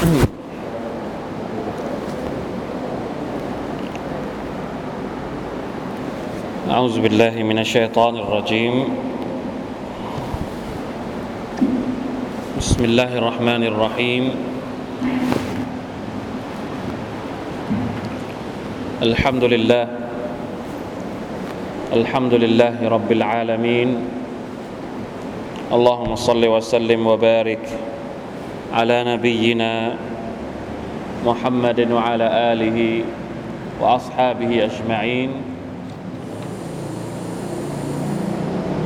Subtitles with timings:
[0.00, 0.16] أعوذ
[7.04, 8.74] بالله من الشيطان الرجيم.
[12.56, 14.24] بسم الله الرحمن الرحيم.
[19.04, 19.84] الحمد لله.
[21.92, 23.88] الحمد لله رب العالمين.
[25.68, 27.89] اللهم صل وسلم وبارك
[28.70, 29.98] على نبينا
[31.26, 32.78] محمد وعلى آله
[33.82, 35.30] وأصحابه أجمعين.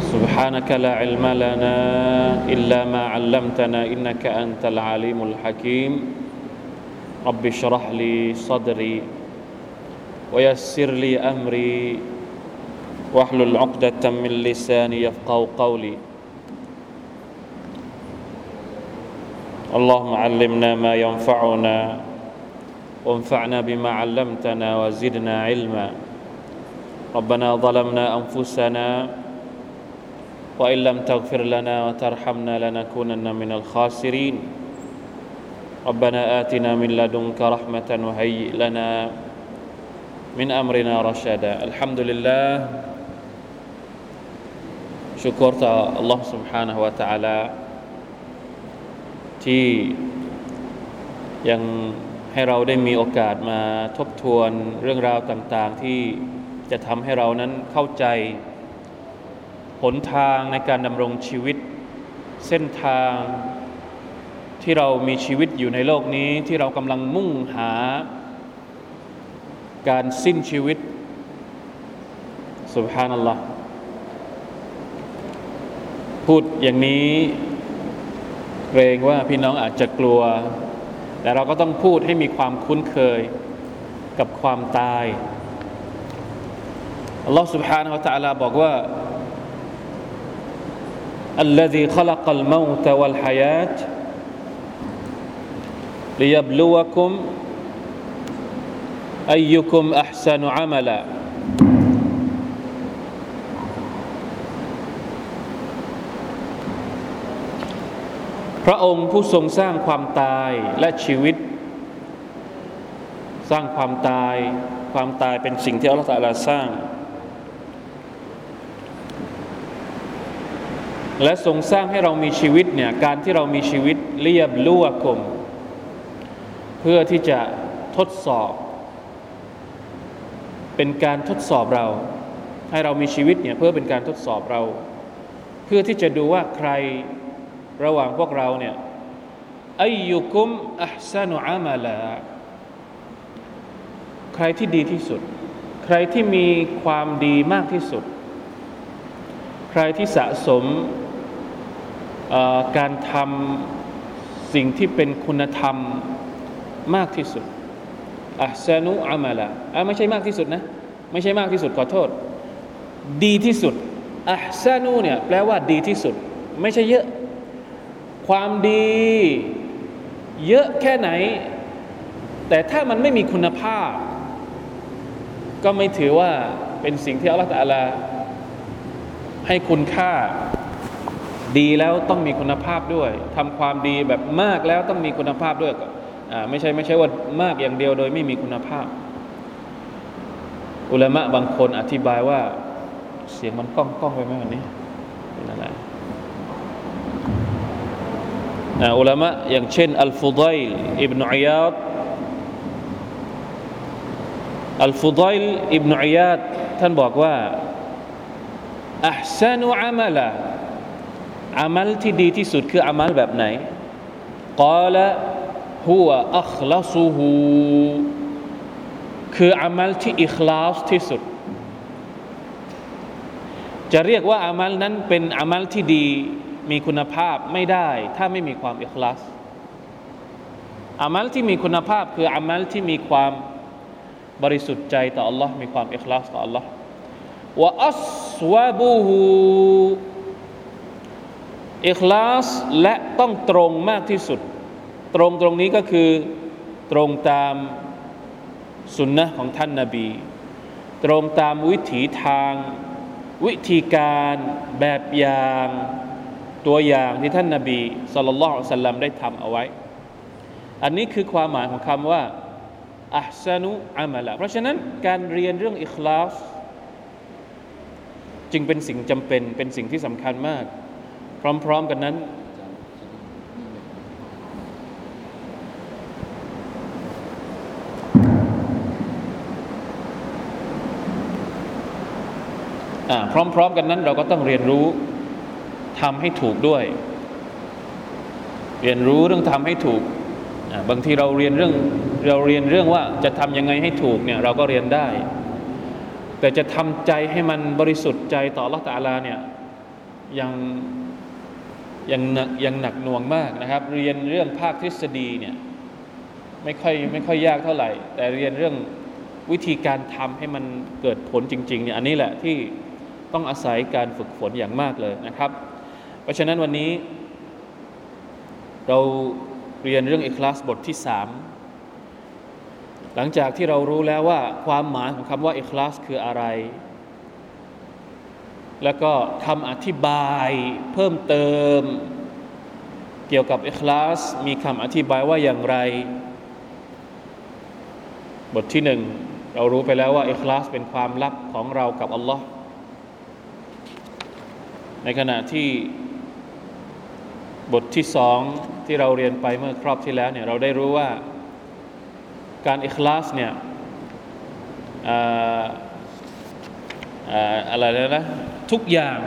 [0.08, 1.76] سبحانك لا علم لنا
[2.48, 5.92] إلا ما علمتنا إنك أنت العليم الحكيم.
[7.26, 9.02] رب اشرح لي صدري
[10.32, 11.98] ويسر لي أمري
[13.12, 16.13] واحلل عقدة من لساني يفقه قولي.
[19.74, 21.76] اللهم علمنا ما ينفعنا
[23.02, 25.86] وانفعنا بما علمتنا وزدنا علما.
[27.14, 28.86] ربنا ظلمنا أنفسنا
[30.58, 34.36] وإن لم تغفر لنا وترحمنا لنكونن من الخاسرين.
[35.86, 39.10] ربنا آتنا من لدنك رحمة وهيئ لنا
[40.38, 41.66] من أمرنا رشدا.
[41.66, 42.46] الحمد لله
[45.18, 45.52] شكر
[45.98, 47.63] الله سبحانه وتعالى.
[49.46, 49.66] ที่
[51.50, 51.62] ยัง
[52.32, 53.60] ให้เราได้มีโอกาสมา
[53.96, 54.50] ทบทวน
[54.82, 56.00] เรื่องราวต่าง ๆ ที่
[56.70, 58.04] จะทำให้เรานั้นเข้าใจ
[59.82, 61.56] หนทางในการดำรงชีวิต
[62.48, 63.12] เส้นทาง
[64.62, 67.72] ที่เรามีชีวิตอยู่ในโลกนี้ที่เรากำลังมุ่งหา
[69.88, 70.78] การสิ้นชีวิต
[72.74, 73.42] สุบฮานัลลอฮ์
[76.26, 77.08] พูดอย่างนี้
[78.73, 80.21] เกรงว่าพี่น้องอาจจะกลัว
[81.21, 83.19] แต่เราก็ต้องพูดให้มีความคุ้นเคย
[84.19, 85.05] กับความตาย
[87.25, 88.73] อัลลอฮ์ سبحانه และ تعالى บอกว่า
[91.45, 93.75] الذي خلق الموت والحياة
[96.19, 97.11] ليبلوكم
[99.29, 100.99] أيكم أحسن عملا
[108.64, 111.36] พระองค์ผู้ทรงสร้างความตายและชีวิต
[113.50, 114.36] สร้างความตาย
[114.94, 116.68] ความตายเป็นสิ่งที่อัลลอฮฺตะลาสร้าง
[121.22, 125.20] และทรงสร้างให้เรามีชีวิตเนี่ยการที่เรามีชีวิตเรียบลุ่วกม
[126.80, 127.40] เพื่อที่จะ
[127.96, 128.52] ทดสอบ
[130.76, 131.86] เป็นการทดสอบเรา
[132.70, 134.62] ให้เรามีชีวิตเนี่ยเพื่อเป็นการทดสอบเรา
[135.66, 136.70] เพื่อที่จะดูว่าใคร
[137.84, 138.74] ระหว่างพวกเราเนี่ย
[139.82, 140.48] อายุกุม
[140.82, 141.98] อัพซานุอามาลา
[144.34, 145.20] ใครที่ดีที่สุด
[145.84, 146.46] ใครที่มี
[146.82, 148.04] ความดีมากที่สุด
[149.70, 150.64] ใครที่สะสม
[152.76, 155.76] การทำสิ่งที่เป็นคุณธรรม
[156.96, 157.44] มากที่สุด
[158.42, 159.48] อัพซานุอามาลา
[159.86, 160.62] ไม่ใช่มากที่สุดนะ
[161.12, 162.08] ไม่ใช่มากที่สุดขอโทษ
[163.24, 163.74] ดีที่สุด
[164.30, 166.14] อัพซานุเนี่ยแปลว่าดีที่สุด
[166.62, 167.04] ไม่ใช่เยอะ
[168.28, 168.94] ความดี
[170.46, 171.10] เยอะแค่ไหน
[172.48, 173.90] แต่ถ้ามันไม่มีคุณภาพ
[175.64, 176.30] ก็ไม่ถือว่า
[176.82, 177.82] เป็นสิ่งที่อัลลอฮฺตะลา
[179.46, 180.12] ให้คุณค่า
[181.58, 185.72] ดีแล้วต้องมีคุณภาพด้วยทำความดีแบบมากแล้วต้องมีคุณภาพด้วย
[186.32, 187.08] อ่าไม่ใช่ไม่ใช่ว่า
[187.42, 188.86] มากอย่างเดียวโดยไม่มีคุณภาพ
[190.92, 192.40] อุลามะบางคนอธิบายว่า
[193.34, 194.62] เสียงมันก้องก้องไปไหมวันนี้
[195.32, 195.64] เป็นอะไร
[198.98, 200.70] อุลามะอย่างเช่นอัลฟุดัยล
[201.02, 201.74] อิบนุอิยาด
[204.84, 206.38] อัลฟุดัยลอิบนุอิยาด
[206.80, 207.34] ท่านบอกว่า
[209.08, 210.18] อัพซานุอามัล
[211.60, 213.44] อามัลที่ดีที่สุดคืออามัลแบบไหน
[214.62, 215.06] กาละ
[215.88, 216.08] หัว
[216.40, 217.30] อัคลาซูฮู
[219.36, 221.20] คืออามัลที่อิคลาสที่สุด
[223.92, 226.06] จะเรียกว่าอามัลนั้นเป็นอามัลที่ดี
[226.70, 229.20] มีคุณภาพไม่ได้ถ้าไม่มีความอิคลาส
[231.02, 233.32] อามัลที่มีคุณภาพคืออามัลที่มีความ
[234.42, 236.64] บริสุทธิ์ใจต่อ Allah มีความอิคลาสต่อ Allah
[237.60, 237.92] ว่าอั
[238.38, 239.20] สวาบูฮู
[241.88, 242.46] อิคลาส
[242.82, 244.40] และต้องตรงมากที่สุด
[245.14, 246.10] ตรงตรงนี้ก็คือ
[246.92, 247.54] ตรงตาม
[248.96, 250.08] สุนนะของท่านนาบี
[251.04, 252.52] ตรงตามวิถีทาง
[253.46, 254.36] วิธีการ
[254.80, 255.68] แบบอย่าง
[256.66, 257.78] ตัวอย่างที่ท่านนาบี
[258.14, 259.64] สุลต่านสัลลัมได้ทำเอาไว้
[260.82, 262.22] อันนี้คือความหมายของคำว่า
[263.16, 264.76] อัพซานุอามัละเพราะฉะนั้น
[265.06, 266.34] การเรียนเรื่องอิคลาส
[268.52, 270.64] จึงเป็นสิ่งจำเป็นเป็นสิ่งที่สำคัญมาก
[271.64, 272.16] พร้อม ๆ กันนั้น
[283.32, 284.84] พร้อม ๆ กันนั้นเราก็ต้องเรียนรู้
[286.00, 286.84] ทำให้ถูกด้วย
[288.82, 290.02] เรียนรู้เรื่องทำให้ถูก
[290.90, 291.72] บางทีเราเรียนเรื่อง
[292.28, 295.06] เราเรียนเรื่องว่าจะทำยังไงให้ถูกเนี่ยเราก็เรียนได้
[296.40, 299.38] แต่จะทำใจให้มันบริสุทธิ์ใจต่อละตาลาเนี่ย
[300.40, 300.52] ยัง
[302.12, 305.54] ยังหนักยังหนักหน่วงมากนะครับ เรียนเรื่องภาคทฤษฎีเนี่ย
[306.64, 308.74] ไม่ค่อยไม่ค่อยยากเท่าไหร่ แต่เรียนเรื่อง
[309.52, 310.64] วิธีการทำให้มัน
[311.02, 312.56] เกิดผลจริงๆเนี่ยอันนี้แหละที่
[313.32, 315.50] ต้องอาศัยการฝึกฝนอย่างมากเลยนะครับ
[316.24, 316.90] เพราะฉะนั้นวันนี้
[318.88, 318.98] เรา
[319.84, 321.28] เรียนเรื่องอิคลาสบทที่สาม
[323.14, 326.42] หลังจากที่เรารู้แล้วว่าความหมายของคำว่าอิคลาสคืออะไร
[328.84, 329.12] แล้วก็
[329.46, 330.50] คำอธิบาย
[330.94, 331.48] เพิ่มเติ
[331.80, 331.82] ม
[333.28, 335.76] เกี่ยวกับอิคลาสมีคำอธิบายว่าอย่างไร
[338.54, 339.00] บทที่หนึ่ง
[339.54, 342.44] เรารู้ไปแล้วว่าอิคลาสเป็นความลับของเรากับอัลลอฮ์
[345.04, 345.68] ในขณะที่
[347.72, 348.40] บทที่สอง
[348.86, 351.08] ที่เราเรียนไปเมื่อครอบที่แล้วเนี่ยเราได้รู้ว่า
[352.66, 353.52] การอิคลาสเนี่ย
[357.70, 358.24] อะไรแล้วนะ
[358.72, 359.18] ทุกอย่าง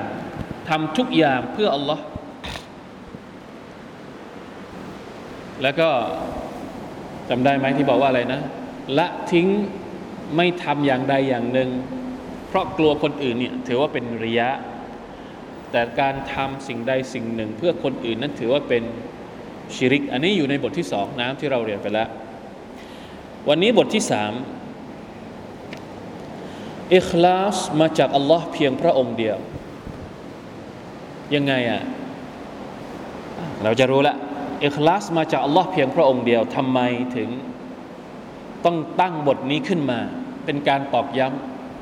[0.70, 2.04] ทำทุกอย่างเพื่ออัลลอฮ์
[5.64, 5.90] แล้วก็
[7.30, 8.42] จำได้ไหมที่บอกว่าอะไรนะ
[8.98, 9.48] ละทิ้ง
[10.36, 11.70] ไม่ทำอย่างใดอย่างหนึ่ง
[12.48, 14.50] เพราะกลัวคนอื่นเนี่ยถือว่าเป็นริยะ
[15.72, 18.84] แต่การทำสิ่งใดสิ่งหนึ่ง เพื่อคนอื่นนั้นถือว่าเป็น
[19.76, 22.10] ชิริก อันนี้อยู่ในบทที่สองนะที่เราเรียนไปแล้ว
[23.50, 24.34] วันนี้บทที่สาม
[26.96, 29.38] อิคลาสมาจากอัลลอฮ์เพียงพระองค์เดียว
[31.36, 31.82] ยังไงอะ
[33.64, 34.16] เราจะรู้ละ
[34.66, 36.80] อิคลาสมาจากอัลลอฮ์เพียงพระองค์เดียวทำไม
[37.16, 37.30] ถึง
[38.66, 40.00] ต้องตั้งบทนี้ขึ้นมา
[40.46, 41.28] เป็นการตอกย้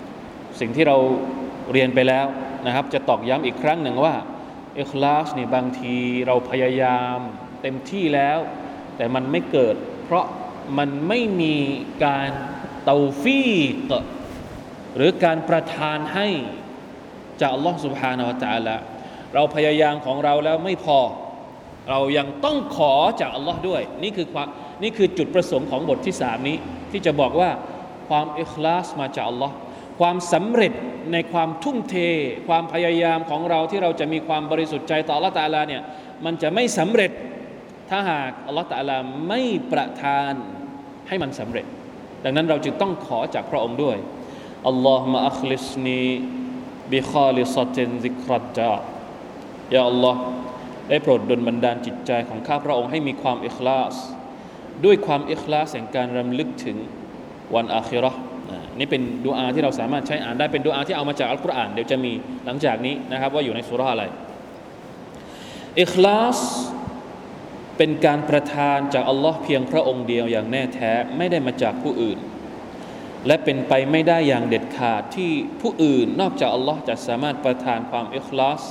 [0.02, 0.98] ำสิ่งที่เรา
[1.72, 2.26] เรียนไปแล้ว
[2.66, 4.16] นะครับ จะตอกย้ำอีกครั้งหนึ่งว่า
[4.76, 5.96] เอคลาสเนี่ยบางที
[6.28, 7.18] เราพยายาม
[7.62, 8.40] เต็มที่แล้ว
[8.98, 9.76] แต่มันไม่เกิด
[10.06, 10.26] เพราะ
[10.78, 11.56] มันไม่มี
[12.06, 12.30] การ
[12.84, 13.44] เตาฟี
[13.90, 13.92] ก
[14.96, 16.28] หรือการประทานให้
[17.40, 18.76] จากอัลลอฮ์สุบฮานาวะตาละ
[19.34, 21.00] เราพยายามของเราแล้วไม่พอ
[21.90, 24.48] เรายังต้องขอจากอัลลอฮ์ด้วย นี่คือความ
[24.84, 26.58] นี่คือจุดประสงค์ของบทที่สามนี้
[26.92, 27.50] ที่จะบอกว่า
[28.08, 29.56] ความอิคลาสมาจากอัลลอฮ์
[30.00, 30.74] ความสำเร็จ
[31.14, 31.96] ในความทุ่มเท
[32.48, 35.82] ความพยายามของเราที่เราจะมีความบริสุทธิ์ใจต่อลลอฮฺตาลาเนี่ย
[36.26, 37.12] มันจะไม่สำเร็จ
[37.90, 38.98] ถ้าหากอัลลอฮฺตาลา
[39.28, 40.34] ไม่ประทาน
[41.08, 41.66] ให้มันสำเร็จ
[42.24, 43.98] ดังนั้นเราจึงต้องขอจากพระองค์ด้วย
[44.68, 46.04] อัลลอฮฺมะอัคลิสนี
[46.92, 48.76] บิคาลิซตินซิครัจา
[49.74, 50.20] ยาอัลลอฮ์
[50.90, 53.96] ได้โปรดดลบันดาลจิตใจของข้าพระองค์ให้มีความอิคลาส
[54.86, 56.78] ด้วยความอิคลาสแห่งการรำลึกถึง
[57.56, 58.12] วันอาคิรอ
[58.80, 62.12] นี่เป็นดูอาที่เราสามารถใช้อ่านได้เป็นดูอาที่เอามาจากอัลกุรอานเดี๋ยวจะมี
[62.46, 64.04] หลังจากนี้นะครับว่าอยู่ในสุราอะไร
[65.82, 66.40] อิคลาส
[67.78, 72.18] เป็นการประทานจากอัลลอฮ์เพียงพระองค์เดียวอย่างแน่แท้ไม่ได้มาจากผู้อื่น
[73.28, 78.62] และเป็นไปไม่ได้อย่างเด็ดขาดที่ผู้อื่นนอกจากอัลลอฮ์จะสามารถประทานความอิคลาส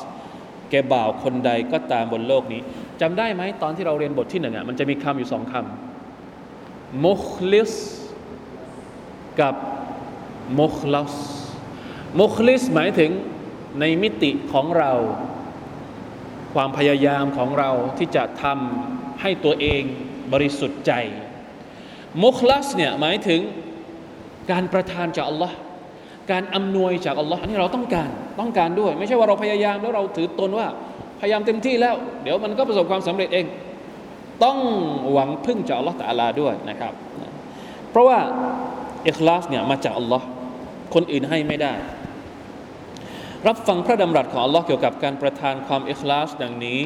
[0.71, 2.61] แก่บ่าวคนใดก็ตามบนโลกนี้
[3.01, 7.73] จำได้ไหมตอนที่เราเรียนบทที่หนึ่งอะมันจะมีคำอยู่สองคำมุคลิส
[9.41, 9.55] กับ
[10.61, 11.15] มุคลัส
[12.21, 13.11] มุคลิสหมายถึง
[13.81, 14.93] ในมิติของเรา
[16.55, 19.83] ความพยายามของเราที่จะทำให้ตัวเอง
[20.33, 20.93] บริสุทธิ์ใจ
[22.25, 23.41] มุคลัสเนี่ยหมายถึง
[24.51, 25.57] การประทานจากอัลลอฮ์
[26.31, 28.11] การอำนวยจากอัลลอฮ์อันนี้เราต้องการ
[28.41, 30.67] ต้องการด้วย ไม่ใช่ว่าเราพยายามแล้วเราถือตนว่า
[31.21, 33.47] พยายามเต็มที่แล้ว เดี๋ยวมันก็ประสบความสำเร็จเอง
[34.45, 34.59] ต้อง
[35.13, 36.93] หวังพึ่งจากอัลลอฮ์ต่าลาด้วยนะครับ
[37.91, 38.19] เพราะว่า
[39.08, 40.26] อิคลาสเนี่ยมาจากอัลลอฮ์
[40.94, 41.74] คนอื่นให้ไม่ได้
[43.48, 46.84] รับฟังพระดำรัสของอัลลอฮ์เกี่ยวกับการประทานความอิคลาสดังนี้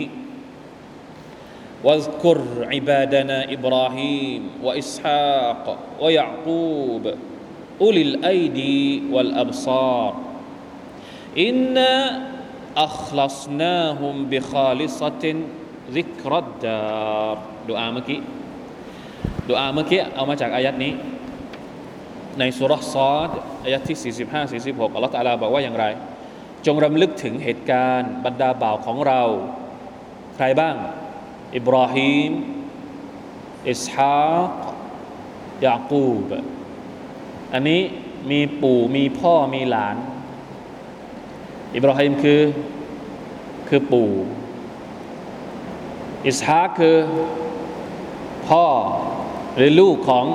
[1.83, 2.39] واذكر
[2.73, 5.65] عبادنا إبراهيم وإسحاق
[6.01, 7.03] ويعقوب
[7.81, 10.11] أولي الأيدي والأبصار
[11.37, 11.93] إنا
[12.77, 15.23] أخلصناهم بخالصة
[15.97, 17.35] ذكر الدار
[17.69, 18.19] ดูอาเมื่อกี้
[19.49, 20.93] ดูอาเมื่อกี้เอามาจากอายัดนี้
[22.38, 23.30] ในสุรษซอด
[23.64, 25.86] อายะที่ 45 46อัลลอฮฺตาลาบอกว่าอย่างไร
[26.66, 29.22] จงรำลึกถึงเหตุการณ์บรรดาบ่าวของเรา
[30.34, 30.74] ใครบ้าง
[31.56, 32.30] อิบราฮิม
[33.70, 34.50] อิสฮาก
[35.66, 36.30] ยากูบ
[37.52, 37.80] อันนี้
[38.30, 39.96] มีปู่มีพ่อมีหลาน
[41.74, 42.42] อิบราฮิมคือ
[43.68, 44.12] คือปู่
[46.26, 46.96] อิสฮากคือ
[48.48, 48.66] พ่อ
[49.56, 50.26] หรือลูกของ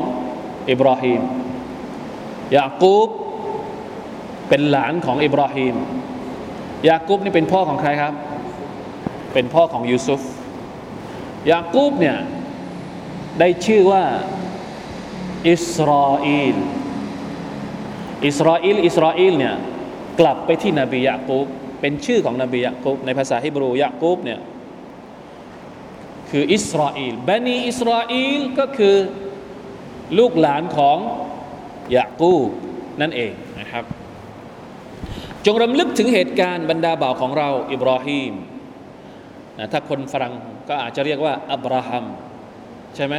[0.70, 1.22] อิบราฮิม
[2.58, 3.10] ยากูบ
[4.50, 5.76] เป็นหลานของอิบราฮิม
[6.90, 8.14] ยากูบนี่เป็นพ่อของใครครับ
[9.34, 10.22] เป็นพ่อของยูซุฟ
[11.52, 12.18] ยากูบเนี่ย
[13.40, 14.04] ได้ชื่อว่า
[15.50, 16.58] อิสราเอล
[18.26, 19.56] อิสราเอลอิสราเอลเนี่ย
[20.20, 21.48] กลับไปที่นบียะกูบ
[21.82, 24.40] เป็นชื่อของนบียะกูบในภาษาฮิบรูยะกูบเนี่ย
[26.30, 28.96] คืออิสราเอลบันีอิสราเอลก็คือ
[30.18, 30.98] ลูกหลานของ
[31.96, 32.50] ยะกูบ
[33.02, 33.84] นั่นเองนะครับ
[35.46, 38.34] จงรำลึกถึงเหตุการณ์บรรดาบ่าวของเรา อิบราฮิม
[39.58, 40.34] นะถ้าคนฝรั่ง
[40.70, 42.06] ก็อาจจะเรียกว่าอับราฮัม
[42.96, 43.16] ใช่ไหม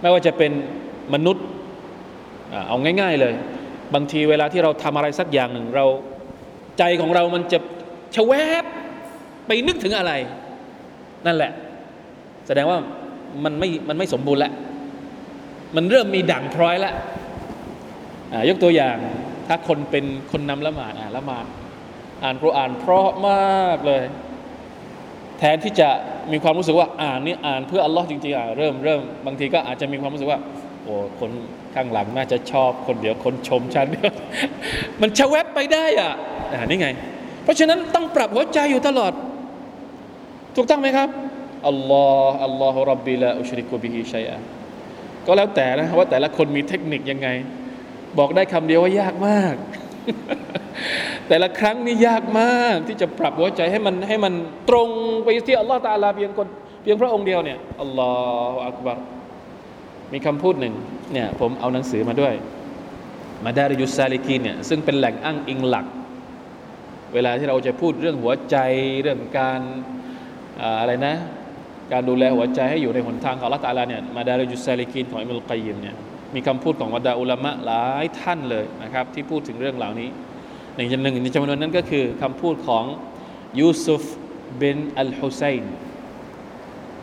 [0.00, 0.52] ไม่ว่าจะเป็น
[1.14, 1.44] มนุษย์
[2.68, 3.34] เอาง่าย ๆเลย
[3.94, 5.86] บางทีเวลาที่เราทำอะไรสักอย่างหนึ่งเรา
[6.78, 7.58] ใจของเรามันจะ
[8.16, 8.64] ชะแวบ
[9.46, 10.12] ไปนึกถึงอะไร
[11.26, 11.52] นั่นแหละ
[12.46, 12.78] แสดงว่า
[13.44, 14.52] มันไม่มันไม่สมบูรณ์แล้ว
[15.76, 16.94] มันเริ่มมีด่างพร้อยแล้ว
[18.48, 18.96] ยกตัวอย่าง
[19.48, 21.44] ถ้าคนเป็นคนนำละหมาดอ่านละหมาด
[22.24, 24.04] อ่านกุรอานเพราะมากเลย
[25.38, 25.88] แทนที่จะ
[26.32, 30.40] มีความรู้สึกว่าอ่านนี่อ่านเพื่ออัลลอฮ์จริงๆอะเริ่มเริ่มบางทีก็อาจจะมีความรู้สึกว่า
[30.88, 31.30] อ้คน
[31.74, 33.86] ข้างหลังน่าจะชอบคนเดียวคนชมฉัน
[35.00, 36.12] มันชะแวบไปได้อะ
[36.52, 36.88] อ่านี่ไง
[37.44, 39.12] เพราะฉะนั้นต้องปรับหัวใจอยู่ตลอด
[40.56, 41.08] ถูกต้องไหมครับ
[41.68, 44.38] อัลลอฮ์อัลลอฮฺรับบิละอุชริกุบิฮิชัยอะ
[45.26, 47.28] ก็แล้วแต่นะว่าแต่ละคนมีเทคนิคยังไง
[48.18, 49.54] บอกได้คำเดียวว่ายากมาก
[51.28, 54.34] แต่ละครั้งนี่ยากมากที่จะปรับหัวใจให้มันให้มัน
[54.68, 54.88] ตรง
[55.24, 56.48] ไปที่อัลลอฮฺตาลาเพียงคน
[56.82, 58.10] เพียงพระองค์เดียวเนี่ยอัลลอ
[58.52, 58.98] ฮฺอักบาร
[60.12, 60.74] มีคำพูดหนึ่ง
[61.12, 62.34] เนี่ยผมเอาหนังสือมาด้วย
[63.44, 65.86] มาดาริยุสซาลิกีเนี่ยซึ่งเป็นแหล่งอ้างอิงหลัก
[67.14, 68.56] เวลาที่เราจะพูดเรื่องหัวใจ
[69.02, 69.60] เรื่องการ
[70.80, 71.14] อะไรนะ
[71.92, 75.96] การดูแลหัวใจให้อยู่ในหนทางของอัลลอฮฺตาลาเนี่ยمدارج السالكين ของอิบนุลก็อยยิมเนี่ย
[76.34, 80.08] มีคำพูดของบรรดาอุลามะหลายท่านเลยนะครับ ที่พูดถึงเรื่องเหล่านี้
[80.76, 82.84] หนึ่งจำหนึ่งในจำนวนนั้นก็คือคำพูดของ
[83.60, 85.72] ยูซุฟบินอัลฮุซัยน์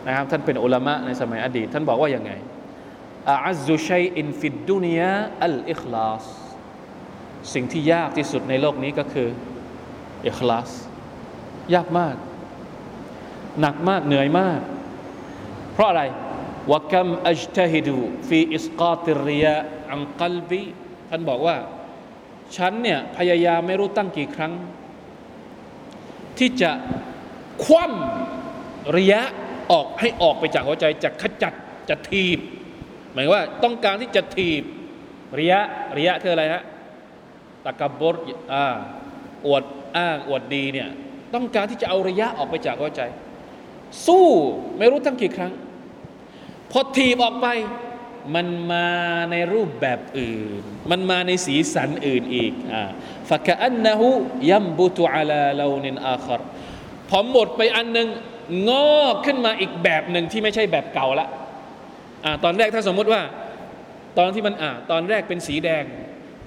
[0.06, 2.30] นะครับท่านเป็นอุลามะในสมัยอดีต ท่านบอกว่าอย่างไง
[3.30, 6.24] أعز شيء في الدنياอัลอิคลาส
[7.52, 9.28] สิ่งที่ยากที่สุดในโลกนี้ก็คือ
[10.26, 10.70] อิคลาส
[11.74, 12.16] ยากมาก
[13.60, 14.60] หนักมากเหนื่อยมาก
[15.72, 16.02] เพราะอะไร
[16.72, 17.96] วกัมอัจตฮิดู
[18.28, 19.56] ฟีอิสกาติริยะ
[19.92, 20.64] อันกัลบี
[21.10, 21.56] ท่านบอกว่า
[22.56, 24.52] ฉันเนี่ยพยายามไม่รู้ตั้งกี่ครั้ง
[26.38, 26.70] ที่จะ
[27.64, 29.22] คว่ำระยะ
[29.72, 31.52] ออกให้ออกไปจากหัวใจจะขจัด
[31.88, 32.38] จะทีบ
[33.16, 34.62] หมายว่าต้องการที่จะทีบ
[35.38, 35.60] ระยะ
[35.96, 36.62] ระยะคืออะไรฮะ
[37.64, 38.16] ตะกบด
[38.52, 38.64] อ่า
[39.46, 39.64] อวด
[39.96, 40.88] อ้างอวดดีเนี่ย
[41.34, 43.02] ต้องการที่จะเอาระยะออกไปจากหัวใจ
[44.06, 44.26] สู้
[44.78, 45.52] ไม่รู้ตั้งกี่ครั้ง
[46.70, 47.46] พอทีบออกไป
[48.34, 48.88] มันมา
[49.30, 52.82] ในรูปแบบอื่น มันมาในสีสันอื่นอีกอ่า
[53.30, 54.08] ฟักอันนะฮู
[54.50, 56.40] ยัมบุตุอาลาลานินอาคร
[57.08, 58.08] พอหมดไปอันหนึ่ง
[58.68, 61.28] งอกขึ้นมาอีกแบบหนึ่งที่ไม่ใช่แบบเก่าละ
[62.26, 63.20] อ่าตอนแรกถ้าสมมติว่า
[64.18, 65.84] ตอนที่มันอ่าตอนแรกเป็นสีแดง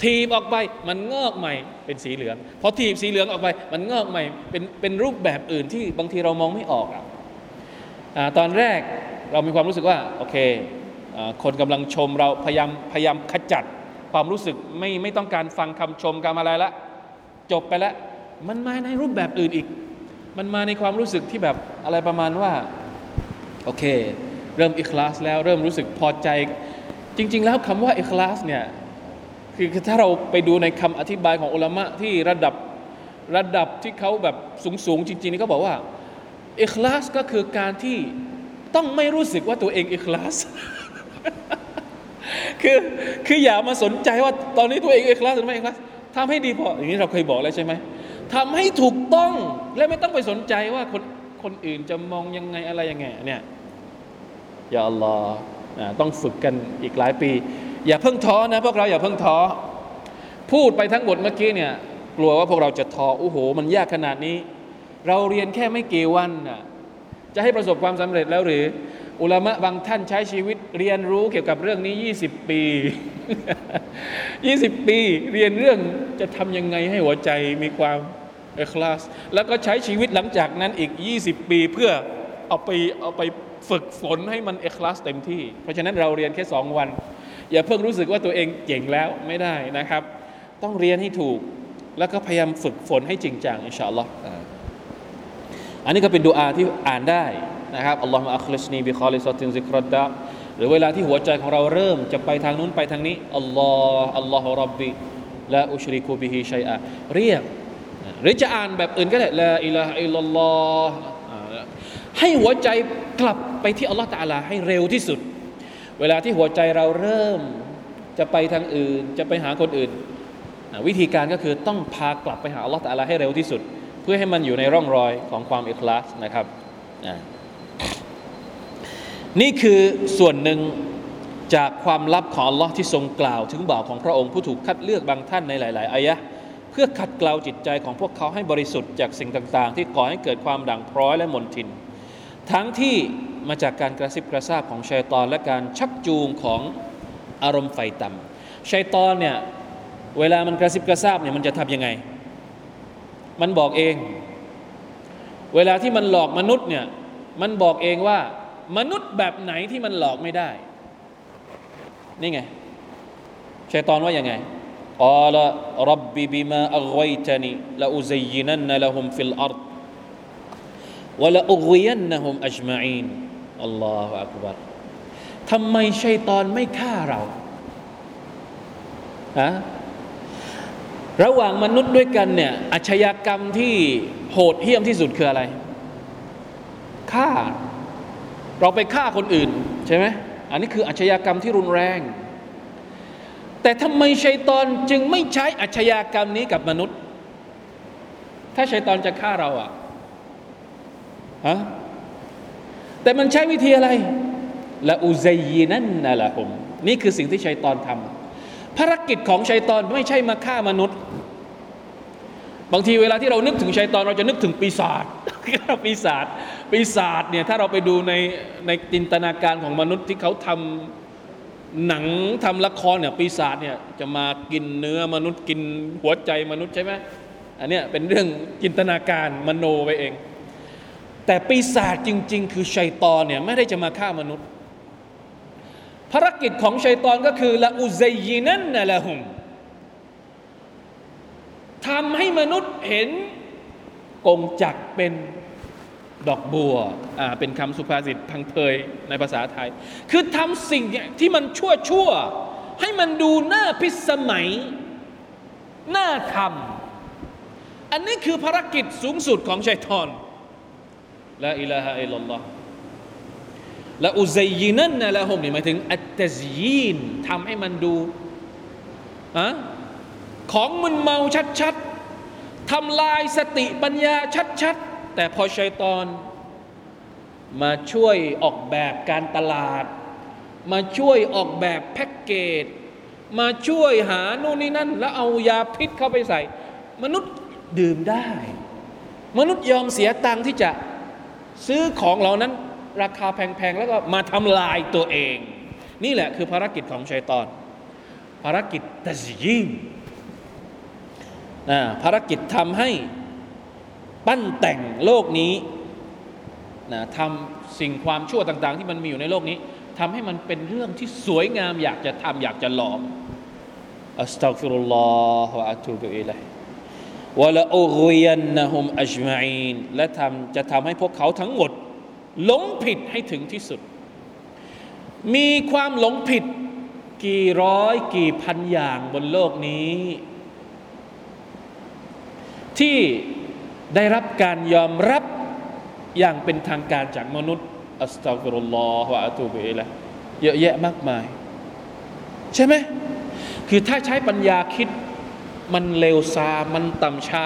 [0.03, 0.55] ทีบออกไป
[0.87, 1.53] มันงอกใหม่
[1.85, 7.03] เป็นสีเหลืองพอทีบสีเหลืองออกไป มันงอกใหม่เป็นเป็นรูปแบบอื่นที่บางทีเรามองไม่ออกอะ
[8.37, 8.79] ตอนแรก
[9.31, 10.35] เรามีความรู้สึกว่าโอเค
[11.43, 13.63] คนกำลังชมเราพยายามพยายามขจัด
[14.13, 16.71] ความรู้สึกไม่ไม่ต้องการฟังคำชมคำอะไรละ
[17.51, 17.93] จบไปแล้ว
[18.47, 19.67] มันมาในรูปแบบอื่นอีก
[20.37, 22.51] มันมาในความรู้สึกที่แบบอะไรประมาณว่า
[23.65, 23.83] โอเค
[24.59, 26.29] เริ่มอิคลาสแล้วเริ่มรู้สึกพอใจ
[27.17, 28.63] จริง ๆ แล้วคำว่าอิคลาสเนี่ย
[29.55, 32.53] คือถ้าเราไปดูในคำอธิบายของอุลามะที่ระดับ
[33.37, 34.35] ระดับที่เขาแบบ
[34.85, 35.75] สูงๆจริงๆนี่เขาบอกว่า
[36.61, 37.97] อิคลาสก็คือการที่
[38.75, 40.35] ต้องไม่รู้สึกว่าตัวเองอิคลาส
[42.61, 42.77] คือ
[43.27, 45.77] คืออย่ามาสนใจว่าตอนนี้ตัวเองอิคลาสหรือไม่อิคลาส
[46.15, 47.73] ทำให้ดีพออย่างนี้เราเคยบอกแล้วใช่ไหม
[48.35, 49.33] ทำให้ถูกต้อง
[49.77, 51.03] และไม่ต้องไปสนใจว่าคน
[51.43, 53.41] คนอื่นจะมองยังไงอะไรยังไงเนี่ย
[54.73, 55.33] ย่าอัลลอฮ์
[55.99, 56.53] ต้องฝึกกัน
[56.83, 57.31] อีกหลายปี
[57.87, 59.37] อย่าเพิ่งท้อนะพวกเราอย่าเพิ่งท้อ
[60.51, 61.73] พูดไปทั้งหมดเมื่อกี้เนี่ย
[62.17, 64.37] กลัวว่าพวกเราจะท้อโอ้โห มันยากขนาดนี้
[65.07, 66.61] เราเรียนแค่ไม่กี่วันน่ะ
[67.35, 68.63] จะให้ประสบความสำเร็จแล้วหรือ
[69.21, 72.61] อุลามะบางท่านใช้ชีวิตเรียนรู้เกี่ยวกับเรื่องนี้ 20 ปี
[73.95, 74.99] 20 ปี
[75.33, 75.79] เรียนเรื่อง
[76.19, 77.29] จะทำยังไงให้หัวใจ
[77.63, 77.97] มีความ
[78.55, 79.01] เอคลาส
[79.33, 81.91] แล้วก็ใช้ชีวิตหลังจากนั้นอีก 20 ปีเพื่อ
[82.47, 82.69] เอาไป
[83.01, 83.21] เอาไป
[83.69, 86.87] ฝึกฝนให้มันเอคลาสเต็มที่ เพราะฉะนั้นเราเรียนแค่สองวัน
[87.51, 90.03] อย่าเพิ่งรู้สึกว่าตัวเองเก่งแล้วไม่ได้นะครับ
[90.63, 91.39] ต้องเรียนให้ถูก
[91.99, 94.09] แล้วก็พยายามฝึกฝนให้จริงจังอินชาอัลลอฮ์
[95.85, 97.25] อันนี้ก็เป็นดูอาที่อ่านได้
[97.75, 100.03] นะครับاللهم أخلصني بخالصة ذكرى الدار
[100.55, 106.75] หรือเวลาที่หัวใจของเราเริ่มจะไปทางนู้นไปทางนี้الله الله ربي لا أشرك به شيئا
[107.15, 107.41] เรียก
[108.21, 110.95] หรือจะอ่านแบบอื่นก็ได้لا إله إلا الله
[112.19, 112.69] ให้หัวใจ
[113.21, 115.19] กลับไปที่อัลลอฮฺตาลาให้เร็วที่สุด
[115.99, 117.39] เวลาที่หัวใจเราเริ่ม
[118.19, 119.91] จะไปทางอื่น จะไปหาคนอื่น
[120.87, 123.61] วิธีการก็คือต้องพากลับไปหาอัลลอฮฺตาลาให้เร็วที่สุด
[124.03, 126.45] เพื่อให้มันอยู่ในร่องรอยของความอิคลาสนะครับ
[129.41, 129.79] นี่คือ
[130.19, 130.59] ส่วนหนึ่ง
[131.55, 136.15] จากความลับของ Allah ที่ทรงกล่าว ถึงบ่าวของพระองค์ผู้ถูกคัดเลือกบางท่านในหลาย ๆอายะ
[136.71, 141.67] เพื่อขัดเกลาจิตใจของพวกเขาให้บริสุทธิ์จากสิ่งต่าง ๆ ที่ก่อให้เกิดความด่างพร้อยและมนทิน
[142.51, 142.95] ทั้งที่
[143.49, 146.61] มาจากการกระซิบกระซาบของชัยตอนและการชักจูงของ
[147.43, 149.35] อารมณ์ไฟต่ำชัยตอนเนี่ย
[150.19, 151.87] เวลามันกระซิบกระซาบเนี่ยมันจะทำยังไง
[153.41, 153.95] มันบอกเอง
[155.55, 156.85] เวลาที่มันหลอกมนุษย์เนี่ย
[157.41, 158.19] มันบอกเองว่า
[158.77, 160.49] มนุษย์แบบไหนที่มันหลอกไม่ได้
[162.21, 162.39] นี่ไง
[163.71, 164.33] ชัยตอนว่ายังไง
[165.03, 165.37] กาล
[165.89, 169.68] รับบิบิมาอักวตานีละอุซัยนันละฮุมฟิลอัรด
[171.21, 173.05] วะละอุกยันนะฮุมอัจมาอีน
[173.63, 174.55] อัลลอฮฺอักบัร
[175.51, 177.21] ทำไมชัยตอนไม่ฆ่าเรา
[179.39, 179.51] ฮะ
[181.23, 183.75] ระหว่างมนุษย์ด้วยกันเนี่ยอาชญากรรมที่
[184.31, 185.41] โหดเหี้ยมที่สุดคืออะไร
[187.13, 187.29] ฆ่า
[188.59, 189.49] เราไปฆ่าคนอื่น
[189.87, 190.05] ใช่ไหม
[190.51, 191.99] อันนี้คืออาชญากรรมที่รุนแรง
[193.61, 196.97] แต่ทำไมชัยตอนจึงไม่ใช้อาชญากรรมนี้กับมนุษย์
[198.55, 199.69] ถ้าชัยตอนจะฆ่าเราอะ
[201.47, 201.57] ฮะ
[203.03, 203.89] แต่มันใช้วิธีอะไร
[204.89, 206.49] ละอุซัยนั่นนะละผม
[206.87, 210.97] นี่คือสิ่งที่ชัยตอนทำภารกิจของชัยตอนไม่ใช่มาฆ่ามนุษย์
[212.73, 215.05] บางทีเวลาที่เรานึกถึงชัยตอนเราจะนึกถึงปีศาจ
[215.85, 216.25] ปีศาจ
[216.71, 218.13] ปีศาจเนี่ยถ้าเราไปดูใน
[218.67, 222.05] ในจินตนาการของมนุษย์ที่เขาทำหนัง
[222.43, 225.59] ทำละครเนี่ยปีศาจเนี่ยจะมากินเนื้อมนุษย์กิน
[226.01, 226.91] หัวใจมนุษย์ใช่ไหม
[227.59, 228.27] อันเนี้ยเป็นเรื่อง
[228.63, 230.13] จินตนาการมโนไปเอง
[231.31, 234.47] แต่ปีศาจจริง ๆ คือชัยตอนเนี่ยไม่ได้จะมาฆ่ามนุษย์
[236.11, 239.19] ภารกิจของชัยตอนก็คือละอุซัยนันนะละหุม
[241.87, 243.09] ทำให้มนุษย์เห็น
[244.27, 245.13] กงจักเป็น
[246.27, 246.75] ดอกบัว
[247.19, 248.75] อ่า เป็นคำสุภาษิตพังเพย
[249.09, 249.69] ในภาษาไทย
[250.11, 250.83] คือทำสิ่ง
[251.19, 252.09] ที่มันชั่วชั่ว
[252.81, 254.47] ให้มันดูน่าพิสมัย
[255.95, 260.09] น่าทำ อันนี้คือภารกิจสูงสุดของชัยตอน
[261.45, 262.45] ละอิลาฮะอิลลัลลอฮ์
[264.05, 266.97] ละอุซัยนันนะละฮุมนี่หมายถึง อัตตซยีน
[267.27, 267.95] ทำให้มันดู
[269.37, 269.47] อะ
[270.53, 271.17] ของมึนเมา
[271.61, 274.15] ชัดๆทำลายสติปัญญา
[274.61, 276.05] ชัดๆ แต่พอชัยตอน
[277.61, 279.85] มาช่วยออกแบบการตลาด
[280.71, 282.31] มาช่วยออกแบบแพ็กเก
[282.63, 282.65] จ
[283.39, 286.41] มาช่วยหาโน่นนี่นั่น แล้วเอายาพิษเข้าไปใส่
[287.03, 287.33] มนุษย์
[287.79, 288.27] ดื่มได้
[289.37, 290.69] มนุษย์ยอมเสียตังค์ที่จะ
[291.67, 292.51] ซื้อของเหล่านั้น
[293.03, 295.37] ราคาแพงๆ แล้วก็มาทำลายตัวเอง
[296.03, 297.45] นี่แหละคือภารกิจของชัยตอน
[298.43, 299.67] ภารกิจตัซยีน
[302.03, 302.89] ภารกิจทำให้
[304.27, 305.53] ปั้นแต่งโลกนี้
[306.93, 309.57] นะทำสิ่งความชั่วต่าง ๆ ที่มันมีอยู่ในโลกนี้
[309.99, 313.01] ทำให้มันเป็นเรื่องที่สวยงามอยากจะทำอยากจะหลอม
[314.21, 315.09] อัสตัฟิรุลลอ
[315.47, 316.39] ฮฺวะอะตูบิอิลัย
[317.39, 321.71] วะละอุกยันนะฮุมอัจมาอีนและทำจะทำให้พวกเขาทั้งหมด
[322.45, 323.79] หลงผิดให้ถึงที่สุด
[325.35, 326.43] มีความหลงผิด
[327.25, 329.93] กี่ร้อยกี่พันอย่างบนโลกนี้
[332.79, 332.97] ที่
[333.95, 335.23] ได้รับการยอมรับ
[336.19, 337.67] อย่างเป็นทางการจากมนุษย์
[338.03, 339.85] อัสตัฟิรุลลอฮฺวะอะตูบิละ
[340.43, 341.25] เยอะแยะมากมาย
[342.55, 342.73] ใช่ไหม
[343.69, 344.87] คือถ้าใช้ปัญญาคิด
[345.73, 347.45] มันเลวซามันต่ำช้า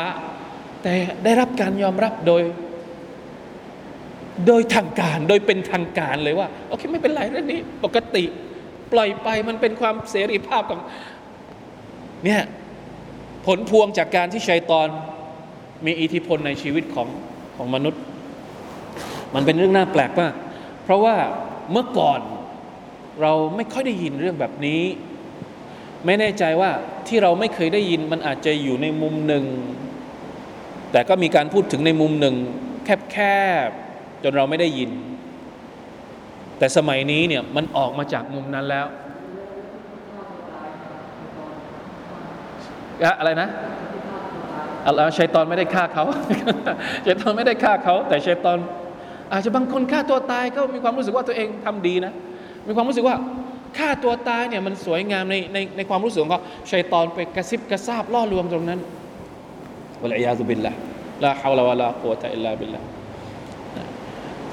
[0.84, 2.44] แต่ได้รับการยอมรับโดย
[4.48, 8.24] โดยทางการโดยเป็นทางการเลยว่าโอเคไม่เป็นไรเรื่องนี้ ปกติ
[8.92, 10.82] ปล่อยไปมันเป็นความเสรีภาพของ
[12.26, 12.42] เนี่ย
[13.46, 14.88] ผลพวงจากการที่ชัยตอน
[15.86, 17.08] มีอิทธิพลในชีวิตของ
[17.56, 18.02] ของมนุษย์
[19.36, 20.34] มันเป็นเรื่องน่าแปลกมาก
[20.84, 21.16] เพราะว่า
[21.72, 22.20] เมื่อก่อน
[23.22, 24.82] เราไม่ค่อยได้ยินเรื่องแบบนี้
[26.06, 26.72] ไม่แน่ใจว่า
[27.08, 29.46] ที่เราไม่เคยได้ยินมันอาจจะอยู่ในมุมหนึ่ง
[30.92, 32.36] แต่ก็มีการพูดถึงในมุมหนึ่ง
[33.12, 33.18] แค
[33.68, 34.92] บๆจนเราไม่ได้ยิน
[36.58, 38.86] แต่สมัยนี้เนี่ยมันออกมาจากมุมนั้นแล้ว
[43.20, 43.50] อะไรนะ
[44.88, 46.04] อัลลอฮ์ชัยตอนไม่ได้ฆ่าเขา
[47.06, 48.58] ชัยตอนไม่ได้ฆ่าเขา แต่ชัยตอน
[49.32, 52.14] อาจจะบางคนฆ่าตัวตายก็มีความรู้สึกว่าตัวเองทำดีนะ
[52.68, 53.16] มีความรู้สึกว่า
[53.78, 58.80] ฆ่าตัวตายเนี่ยมันสวยงามในในในความรู้สึกของเขาชัยตอนไปกระซิบกระซาบล่อลวงตรงนั้น
[60.02, 60.72] วะลัยยาซุบิลละ
[61.24, 62.80] ลาฮาวลาวะลาโควตะอิลลาบิลละ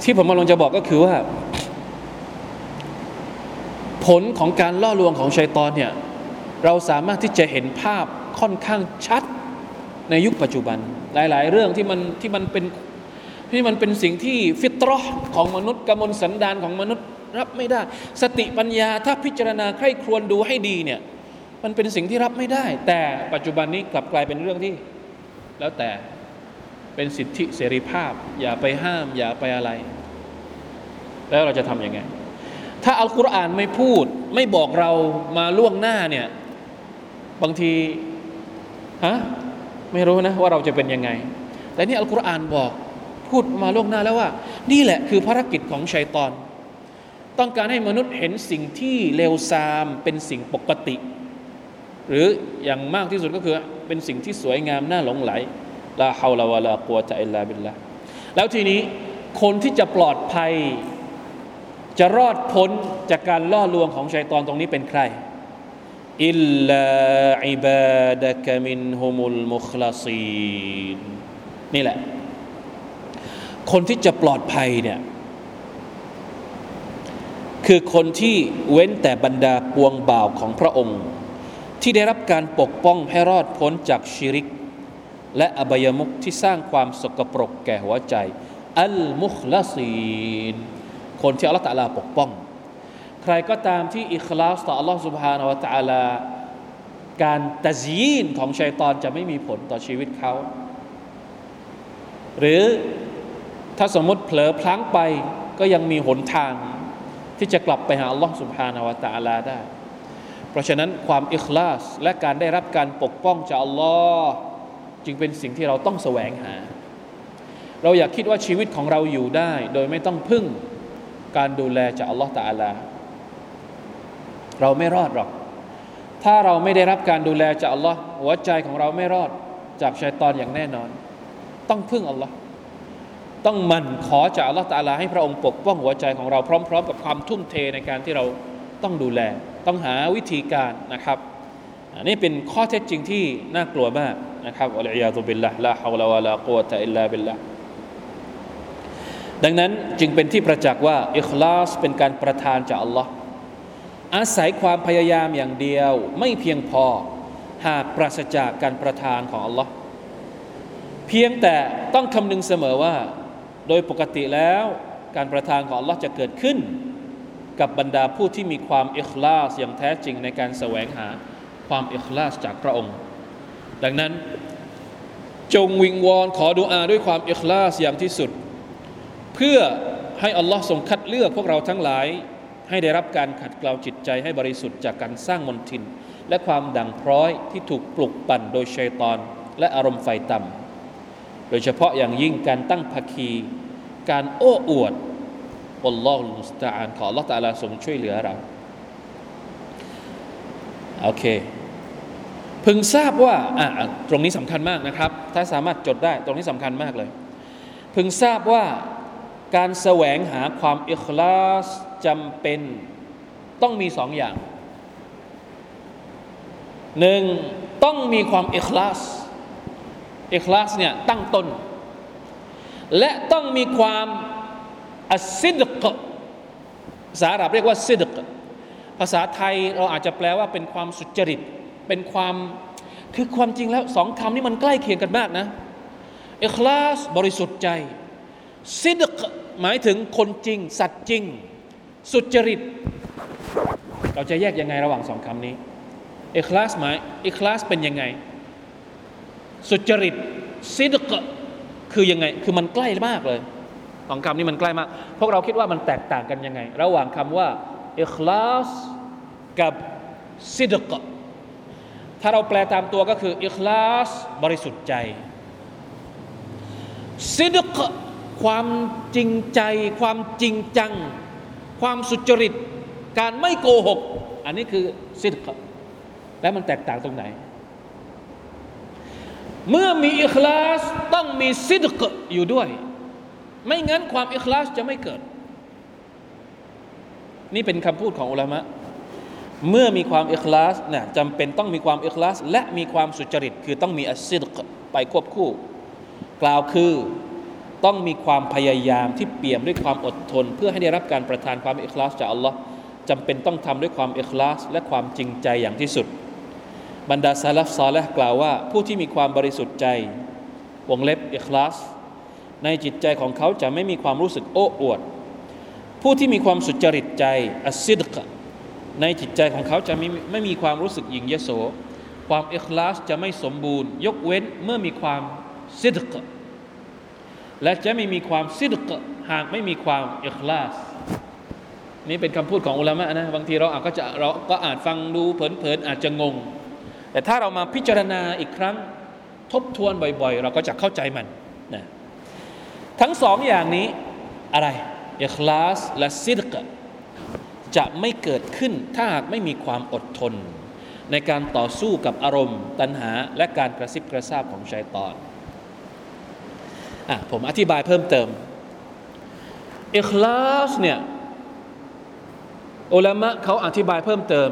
[0.02, 1.14] ที่ผมมาลงจะบอกก็คือว่า
[4.06, 5.92] ผลของการล่อลวงของชัยตอนเนี่ย
[6.64, 8.04] เราสามารถที่จะเห็นภาพ
[8.40, 9.22] ค่อนข้างชัด
[10.10, 10.78] ในยุคปัจจุบัน
[11.14, 12.64] หลาย ๆ เรื่องที่มันที่มันเป็น
[13.52, 14.98] ที่มันเป็นสิ่งที่ฟิตรอ
[15.34, 17.06] ของมนุษย์กำมลสันดานของมนุษย์
[17.38, 17.80] รับไม่ได้
[18.22, 21.00] สติปัญญาถ้าพิจารณาใคร่ครวญดูให้ดีเนี่ย
[21.64, 23.00] มันเป็นสิ่งที่รับไม่ได้ แต่
[23.34, 24.72] ปัจจุบันนี้กลับกลายเป็นเรื่องที่
[25.60, 25.90] แล้วแต่
[26.94, 29.70] เป็นสิทธิเสรีภาพ อย่าไปห้าม อย่าไปอะไร
[31.30, 31.98] แล้วเราจะทำยังไง
[32.84, 34.90] ถ้าอัลกุรอานไม่พูด ไม่บอกเรา
[35.38, 36.26] มาล่วงหน้าเนี่ย
[37.42, 37.72] บางที
[39.04, 39.16] ฮะ
[39.92, 41.10] ไม่รู้นะว่าเราจะเป็นยังไง
[41.74, 42.70] แต่นี่อัลกุรอานบอก
[43.30, 44.28] พูดมาล่วงหน้าแล้วว่า
[44.72, 46.30] นี่แหละคือภารกิจของชัยตอน
[47.38, 50.96] ต้องการให้มนุษย์เห็นสิ่งที่เลวทรามเป็นสิ่งปกติ
[52.08, 52.26] หรือ
[52.64, 53.54] อย่างมากที่สุดก็คือ
[53.86, 55.32] เป็นสิ่งที่สวยงามน่าหลงไหล
[56.00, 57.72] ลาฮาวลาวะลากัวตะอิลลาบิลละ
[58.36, 58.80] แล้วทีนี้
[59.42, 60.52] คนที่จะปลอดภัย
[61.98, 62.70] จะรอดพ้น
[63.10, 65.00] จากการล่อลวงของชัยตอนตรงนี้เป็นใคร
[66.26, 66.36] อิล
[66.68, 66.86] ลา
[67.46, 70.98] อิบาดะกะมินฮุมุลมุคลาซีน
[71.74, 71.98] นี่แหละ
[73.72, 74.98] คนที่จะปลอดภัยเนี่ย
[77.66, 78.36] คือคนที่
[78.72, 81.00] เว้นแต่บรรดาปวงบ่าวของพระองค์
[81.82, 84.46] ที่ได้รับการปกป้องให้รอดพ้นจากชิริก
[85.36, 88.14] และอบายมุกที่สร้างความสกปรกแก่หัวใจ
[88.80, 89.92] อัลมุคลซี
[90.52, 90.54] น
[91.22, 92.30] คนที่อัลลอตัลาปกป้อง
[93.22, 96.04] ใครก็ตามที่อิคลาสต่ออัลลอฮฺสุบฮานาวะตะลา
[97.22, 100.32] การตะยีนของชัยตอนจะไม่มีผลต่อชีวิตเขา
[102.38, 102.64] หรือ
[103.78, 104.98] ถ้าสมมติเผลอพลั้งไป
[105.58, 106.52] ก็ยังมีหนทาง
[107.40, 109.58] ที่จะกลับไปหาอัลลอฮ์สุบฮานาวะตาลาได้
[110.50, 114.32] เพราะฉะนั้นความอิคลาสและการได้รับการปกป้องจากอัลลอฮ์
[115.04, 116.54] จึงเป็นสิ่งที่เราต้องแสวงหา
[117.82, 120.44] เราอยากคิดว่าชีวิตของเราอยู่ได้ โดยไม่ต้องพึ่ง
[121.36, 122.70] การดูแลจากอัลลอฮ์ตาลา
[124.60, 125.28] เราไม่รอดหรอก
[126.24, 129.30] ถ้าเราไม่ได้รับการดูแลจากอัลลอฮ์หัวใจของเราไม่รอด
[129.82, 130.88] จากชายตอนอย่างแน่นอน
[131.70, 132.32] ต้องพึ่งอัลลอฮ์
[133.46, 138.24] ต้องมันขอจากอัลลอฮ์ตาลาให้พระองค์ปกป้องหัวใจของเราพร้อม ๆ กับความทุ่มเทในการที่เรา
[138.82, 139.20] ต้องดูแล
[139.66, 141.18] ต้องหาวิธีการนะครับ
[141.96, 143.24] อันนี้เป็นข้อเท็จจริงที่
[143.54, 144.14] น่ากลัวมาก
[144.46, 147.34] นะครับอัลลอฮฺตุบิลละลาฮาวลาวะลากุวตะอิลลาบิลละ
[149.44, 153.10] ดังนั้นจึงเป็นที่ประจักษ์ว่าอิคลาสเป็นการประทานจากอัลลอฮ์
[154.16, 156.84] อาศัยความพยายามอย่างเดียวไม่เพียงพอ
[157.66, 159.70] หากปราศจากการประทานของอัลลอฮ์
[161.08, 161.56] เพียงแต่
[161.94, 162.94] ต้องคำนึงเสมอว่า
[163.70, 164.64] โดยปกติแล้ว
[165.16, 166.58] การประทานของอัลลอฮ์จะเกิดขึ้น
[167.60, 171.08] กับบรรดาผู้ที่มีความอิคลาสอย่างแท้จริงในการแสวงหา
[171.68, 172.94] ความอิคลาสจากพระองค์
[173.84, 174.12] ดังนั้น
[175.54, 178.30] จงวิงวอนขอดุอาด้วยความอิคลาสอย่างที่สุด
[179.34, 179.58] เพื่อ
[180.20, 182.06] ให้อัลลอฮ์ทรงคัดเลือกพวกเราทั้งหลาย
[182.68, 185.82] ให้ได้รับการขัดเกลาจิตใจให้บริสุทธิ์จากการสร้างมนทิน
[186.28, 189.18] และความดังพร้อยที่ถูกปลุกปั่นโดยชัยตอน
[189.58, 193.30] และอารมณ์ไฟต่ำโดยเฉพาะอย่างยิ่งการตั้งภาคี
[194.10, 194.94] การโอ้อวด
[195.86, 198.34] อัลลอฮฺมุสตาอันขอลลอตาลาทรงช่วยเหลือเรา
[201.02, 201.24] โอเค
[202.64, 203.66] พึงทราบว่าอะ
[204.08, 207.08] ตรงนี้สำคัญมากนะครับ ถ้าสามารถจดได้ตรงนี้สำคัญมากเลย
[207.94, 208.64] พึงทราบว่า
[209.56, 211.66] การแสวงหาความอิคลาส
[212.06, 212.60] จำเป็น
[213.62, 214.34] ต้องมีสองอย่าง
[217.00, 217.22] หนึ่ง
[217.84, 218.98] ต้องมีความอิคลาส
[220.34, 221.46] อิคลาสเนี่ยตั้งต้น
[222.98, 224.06] และต้องมีความ
[225.12, 225.84] อัซิดก
[227.12, 228.18] ภาษาอาหรับเรียกว่าซิดก
[228.98, 231.40] ภาษาไทยเราอาจจะแปลว่าเป็นความสุจริต
[231.88, 232.34] เป็นความ
[233.14, 235.46] คือความจริงแล้วสองคำนี้มันใกล้เคียงกันมากนะ
[236.44, 237.68] อิคลาสบริสุทธิ์ใจ
[238.82, 239.20] ซิดก
[239.60, 241.22] หมายถึงคนจริง สัตว์จริง
[242.12, 242.60] สุจริต
[244.14, 245.54] เราจะแยกยังไงระหว่างสองคำนี้
[246.36, 248.02] อิคลาสหมายอิคลาสเป็นยังไง
[249.70, 250.14] สุจริต
[250.76, 251.12] ซิดก
[251.92, 253.40] คือยังไง คือมันใกล้มากเลย
[254.08, 254.88] สองคำนี้มันใกล้มาก
[255.20, 257.48] พวกเราคิดว่ามันแตกต่างกันยังไง ระหว่างคำว่า
[258.00, 258.68] อิคลาส
[259.60, 259.74] กับ
[260.56, 260.92] ซิดก
[262.20, 264.10] ถ้าเราแปลตามตัวก็คืออิคลาส
[264.42, 264.94] บริสุทธิ์ใจ
[267.36, 267.78] ซิดก
[268.42, 268.66] ความ
[269.16, 269.60] จริงใจ
[270.00, 270.92] ความจริงจัง
[271.80, 272.52] ความสุจริต
[273.18, 274.00] การไม่โกหก
[274.44, 274.84] อันนี้คือ
[275.22, 275.48] ซิดก
[276.42, 277.24] แล้วมันแตกต่างตรงไหน
[279.70, 280.80] เมื่อมีอิคลาส
[281.14, 282.02] ต้องมีซิดก
[282.32, 282.68] อยู่ด้วย
[283.66, 285.20] ไม่งั้นความอิคลาสจะไม่เกิด
[287.54, 288.60] นี่เป็นคำพูดของอุลามะ
[289.70, 294.58] เมื่อมีความอิคลาสเนี่ยจำเป็นต้องมีความอิคลาส และมีความสุจริต คือต้องมีอัซิดก
[294.92, 295.50] ไปควบคู่
[296.42, 296.92] กล่าวคือ
[297.84, 302.56] ต้องมีความพยายามที่เปี่ยมด้วยความอดทน เพื่อให้ได้รับการประทานความอิคลาสจากอัลลอฮ์
[303.08, 306.06] จำเป็นต้องทำด้วยความอิคลาส และความจริงใจอย่างที่สุด
[307.10, 309.86] บรรดาซาลฟซอลและกล่าวว่า ผู้ที่มีความบริสุทธิ์ใจ
[310.90, 311.76] วงเล็บอิคลาส
[312.64, 315.00] ในจิตใจของเขาจะไม่มีความรู้สึกโอ้อวด
[316.02, 317.24] ผู้ที่มีความสุจริตใจ
[317.66, 318.16] อัสซิดก
[319.00, 321.50] ในจิตใจของเขาจะไม่ไม่มีความรู้สึกหยิ่งยโส
[322.28, 325.22] ความอิคลาสจะไม่สมบูรณ์ ยกเว้นเมื่อมีความ
[325.80, 326.14] ซิดก
[327.62, 328.90] และจะไม่มีความซิดก
[329.30, 330.72] หากไม่มีความอิคลาส
[332.08, 336.34] นี่เป็นคำพูดของอุลามะนะบางทีเราอาจก็จะเราก็อาจฟังดูเผินๆอาจจะงง
[337.12, 338.76] แต่ถ้าเรามาพิจารณาอีกครั้ง
[339.52, 341.26] ทบทวนบ่อย ๆ เราก็จะเข้าใจมัน
[341.74, 341.84] นะ
[343.00, 343.86] ทั้งสองอย่างนี้
[344.54, 344.68] อะไร
[345.22, 346.54] อิคลาสและซิดก
[347.76, 350.34] จะไม่เกิดขึ้นถ้าหากไม่มีความอดทน
[351.10, 355.14] ในการต่อสู้กับอารมณ์ ตัณหาและการกระซิบกระซาบของชัยตอน
[357.08, 358.28] อะผมอธิบายเพิ่มเติม
[359.96, 360.98] อิคลาสเนี่ย
[362.94, 364.50] อุลามะเขาอธิบายเพิ่มเติม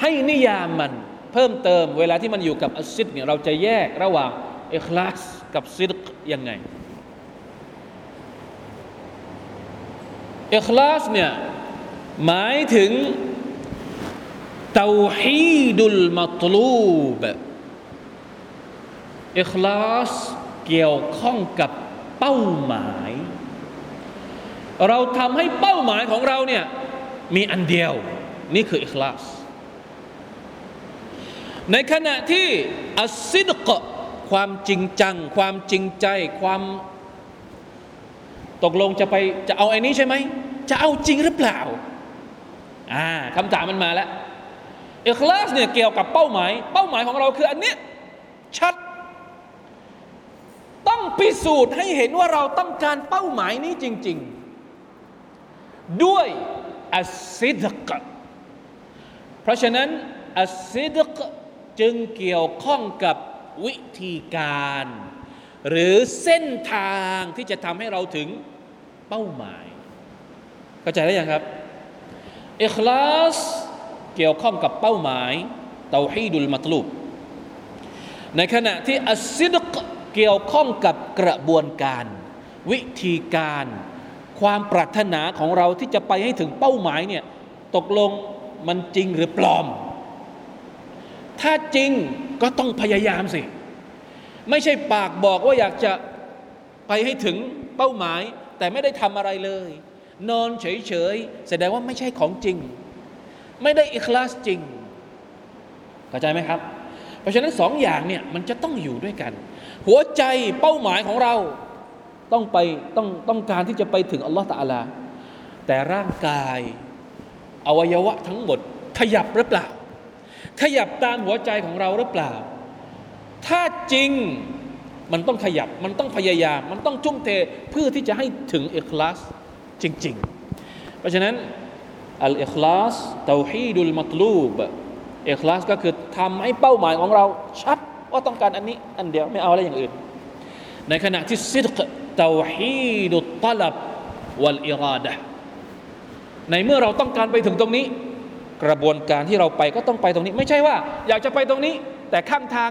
[0.00, 0.92] ให้นิยามมัน
[1.34, 4.30] เพิ่มเติมเวลาที่มันอยู่กับอัซิดเนี่ยเราจะแยกระหว่าง
[4.74, 5.20] อิคลาส
[5.54, 5.92] กับซิด
[6.32, 6.50] ยังไง
[10.56, 11.30] อิคลาสเนี่ย
[12.24, 12.90] หมายถึง
[14.74, 17.22] เตาฮีดุลมัตลูบ
[19.40, 20.12] อิคลาส
[20.66, 21.70] เกี่ยวข้องกับ
[22.18, 23.12] เป้าหมาย
[24.88, 26.64] เราทำให้เป้าหมายของเราเนี่ย
[27.36, 27.92] มีอันเดียว
[28.54, 29.22] นี่คืออิคลาส
[31.72, 32.46] ในขณะที่
[33.00, 33.70] อัสซิดก
[34.30, 36.06] ความจริงจัง ความจริงใจ
[36.40, 36.62] ความ
[38.64, 39.16] ตกลงจะไป
[39.48, 40.14] จะเอาไอ้นี้ใช่ไหม
[40.70, 41.58] จะเอาจริงหรือเปล่า
[42.92, 44.08] อ่าคำถามมันมาแล้ว
[45.08, 47.76] อิคลาสเนี่ยเกี่ยวกับเป้าหมาย เป้าหมายของเราคืออันเนี้ย
[48.58, 48.74] ชัด
[50.88, 54.18] ต้องพิสูจน์ให้เห็นว่าเราต้องการเป้าหมายนี้จริง
[54.94, 56.26] ๆ ด้วย
[56.94, 57.90] อัสซิดก
[59.42, 59.88] เพราะฉะนั้น
[60.38, 61.18] อัสซิดก
[61.80, 63.16] จึงเกี่ยวข้องกับ
[63.64, 64.86] วิธีการ
[65.68, 66.44] หรือเส้น
[66.74, 68.28] ทางที่จะทำให้เราถึง
[69.08, 69.64] เป้าหมาย
[70.82, 71.42] เข้าใจแล้วยังครับ
[72.62, 73.36] อิคลาส
[74.16, 75.32] เกี่ยวข้องกับเป้าหมาย
[75.90, 76.86] เตาฮีดุลมัตลูบ
[78.36, 79.74] ในขณะที่อัสซิดก
[80.14, 82.04] เกี่ยวข้องกับกระบวนการ
[82.70, 83.66] วิธีการ
[84.40, 87.24] ความปรารถนาของเราที่จะไปให้ถึงเป้าหมายเนี่ย
[87.76, 88.10] ตกลง
[88.68, 89.66] มันจริงหรือปลอม
[91.40, 91.90] ถ้าจริง
[92.42, 93.42] ก็ต้องพยายามสิ
[94.50, 95.92] ไม่ใช่ปากบอกว่าอยากจะ
[96.88, 97.36] ไปให้ถึง
[97.76, 98.20] เป้าหมาย
[98.58, 99.68] แต่ไม่ได้ทำอะไรเลย
[100.30, 100.66] นอนเฉ
[101.14, 102.56] ยๆแสดงว่าไม่ใช่ของจริง
[103.62, 104.60] ไม่ได้อิคลาสจริง
[106.08, 106.60] เข้าใจไหมครับ
[107.20, 109.32] เพราะฉะนั้นสองอย่างเนี่ยมันจะต้องอยู่ด้วยกัน
[109.86, 110.22] หัวใจ
[110.60, 111.34] เป้าหมายของเรา
[112.32, 112.58] ต้องไป
[112.96, 114.80] ต้องต้องการที่จะไปถึงอัลลอฮฺตาลา
[115.66, 116.58] แต่ร่างกาย
[117.66, 118.58] อวัยวะทั้งหมด
[118.98, 119.66] ขยับหรือเปล่า
[120.62, 122.32] ขยับตามหัวใจของเราหรือเปล่า
[123.46, 124.10] ถ้าจริง
[125.12, 127.28] มันต้องขยับมันต้องพยายาม มันต้องจุ่มเท
[127.70, 129.18] เพื่อที่จะให้ถึงอิคลาส
[129.82, 130.16] จริง
[130.56, 131.34] ๆ เพราะฉะนั้น
[132.24, 132.94] อัลอิคลาส
[133.26, 134.58] เตาฮีดุลมัตลูบ
[135.30, 137.24] อิคลาสก็คือทำให้เป้าหมายของเรา
[137.62, 137.78] ชัด
[138.12, 139.92] ว่าต้องการอันนี้อันเดียวไม่เอาอะไรอย่างอื่น
[140.88, 141.78] ในขณะที่ซิดก
[142.18, 143.74] เตาฮีดุตตลับ
[144.42, 145.12] วัลอิราดะ
[146.50, 147.84] ในเมื่อเราต้องการไปถึงตรงนี้
[148.62, 150.76] กระบวนการที่เราไปก็ต้องไปตรงนี้ ไม่ใช่ว่า
[151.08, 151.74] อยากจะไปตรงนี้
[152.10, 152.70] แต่ข้างทาง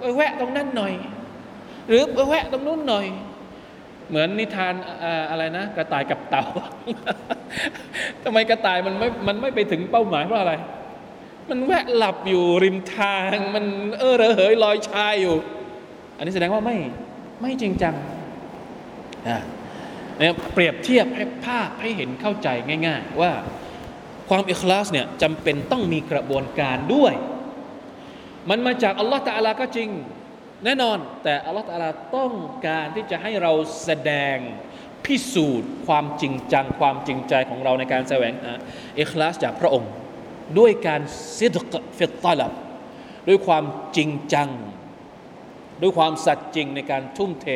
[0.00, 0.92] ไปแวะตรงนั้นหน่อย
[1.88, 3.06] หรือไปแวะตรงนู้นหน่อย
[4.08, 4.74] เหมือนนิทาน
[5.30, 6.44] อะไรนะ กระต่ายกับเต่า
[8.22, 10.54] ทำไมกระต่ายมันไม่มันไม่ไปถึงเป้าหมายเพราะอะไร
[11.50, 13.64] มันแวะหลับอยู่ริมทางมัน
[13.98, 15.36] เออระเหยลอยชายอยู่
[16.16, 16.76] อันนี้แสดงว่าไม่
[17.40, 17.94] ไม่จริงจัง
[19.24, 22.48] เนี่ยเปรียบเทียบให้ภาพให้เห็นเข้าใจ
[22.86, 23.32] ง่าย ๆ ว่า
[24.28, 27.14] ความอิคลาสเนี่ยจำเป็นต้องมีกระบวนการด้วย
[28.50, 29.88] มันมาจากอัลลอฮฺตะอาลาก็จริง
[30.64, 32.32] แน่นอน แต่อัลลอฮฺตาลาต้อง
[32.66, 33.52] การที่จะให้เรา
[33.84, 34.36] แสดง
[35.04, 38.52] พิสูจน์ความจริงจังความจริงใจของเราในการแสวงหา
[38.96, 39.90] เอคลาสจากพระองค์
[40.58, 41.00] ด้วยการ
[41.38, 42.52] ซิดกฟิตตลับ
[43.28, 43.64] ด้วยความ
[43.96, 44.48] จริงจัง
[45.82, 47.46] ด้วยความสัตย์จริงในการทุ่มเท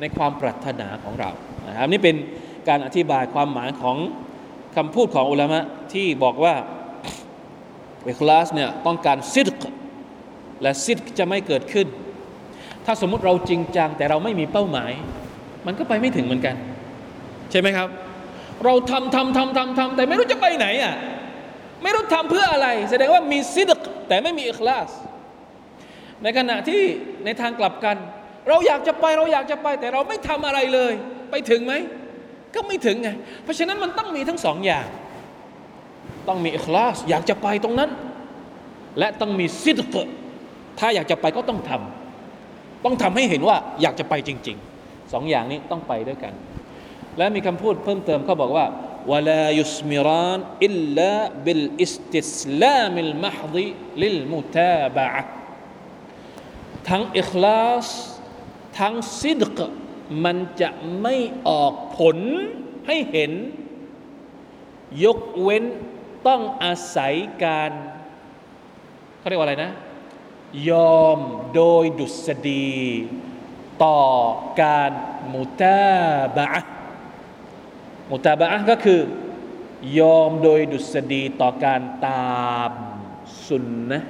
[0.00, 1.30] ในความปรารถนาของเรา
[1.68, 2.16] นะครับนี่เป็น
[2.68, 3.96] การอธิบายความหมายของ
[4.76, 6.54] คำพูดของอุลามะที่บอกว่า
[8.04, 9.62] เอคลาสเนี่ยต้องการซิดก
[10.62, 11.86] และซิดจะไม่เกิดขึ้น
[12.86, 14.92] ถ้าสมมุติเราจริงจัง แต่เราไม่มีเป้าหมาย
[15.66, 16.56] มันก็ไปไม่ถึงเหมือนกัน
[17.50, 17.88] ใช่ไหมครับ
[18.64, 20.94] เราทำทำทำทำทำแต่ไม่รู้จะไปไหนอะ
[21.82, 24.88] ไม่รู้ทำเพื่ออะไร แสดงว่ามีซิดกแต่ไม่มีอิคลาส
[26.22, 26.82] ในขณะที่
[27.24, 27.96] ในทางกลับกัน
[28.48, 30.92] เราอยากจะไปเราอยากจะไป แต่เราไม่ทำอะไรเลย
[31.30, 31.74] ไปถึงไหม
[32.54, 33.08] ก็ไม่ถึงไง
[33.42, 34.86] เพราะฉะนั้นมันต้องมีทั้งสองอย่าง
[36.28, 37.90] ต้องมีอิคลาสอยากจะไปตรงนั้น
[38.98, 39.94] และต้องมีซิดก
[40.78, 46.32] ถ้าอยากจะไปก็ต้องทำต้องทำให้เห็นว่าอยากจะไปจริงๆสองอย่างนี้ต้องไปด้วยกัน
[47.18, 48.66] และมีคำพูดเพิ่มเติมเขาบอกว่า
[49.12, 51.12] ولا يثمران إلا
[51.44, 55.08] بالاستسلام المحض للمتابعة
[56.88, 57.88] ทั้งอิคลาส
[58.78, 59.58] ทั้งซิดก์
[60.24, 60.68] มันจะ
[61.00, 61.16] ไม่
[61.48, 62.18] ออกผล
[62.86, 63.32] ให้เห็น
[65.04, 65.64] ยกเว้น
[66.26, 67.70] ต้องอาศัยการ
[69.18, 69.72] เขาเรียกว่าอะไรนะ
[70.70, 71.18] ยอม
[71.54, 72.72] โดยดุษฎี
[73.84, 74.00] ต่อ
[74.62, 74.92] การ
[75.34, 75.82] มุตา
[76.36, 76.46] บะ
[78.10, 79.00] มุตาบะก็คือ
[79.98, 82.70] ยอมโดยดุษฎีต่อการตาม
[83.48, 84.02] สุนนะ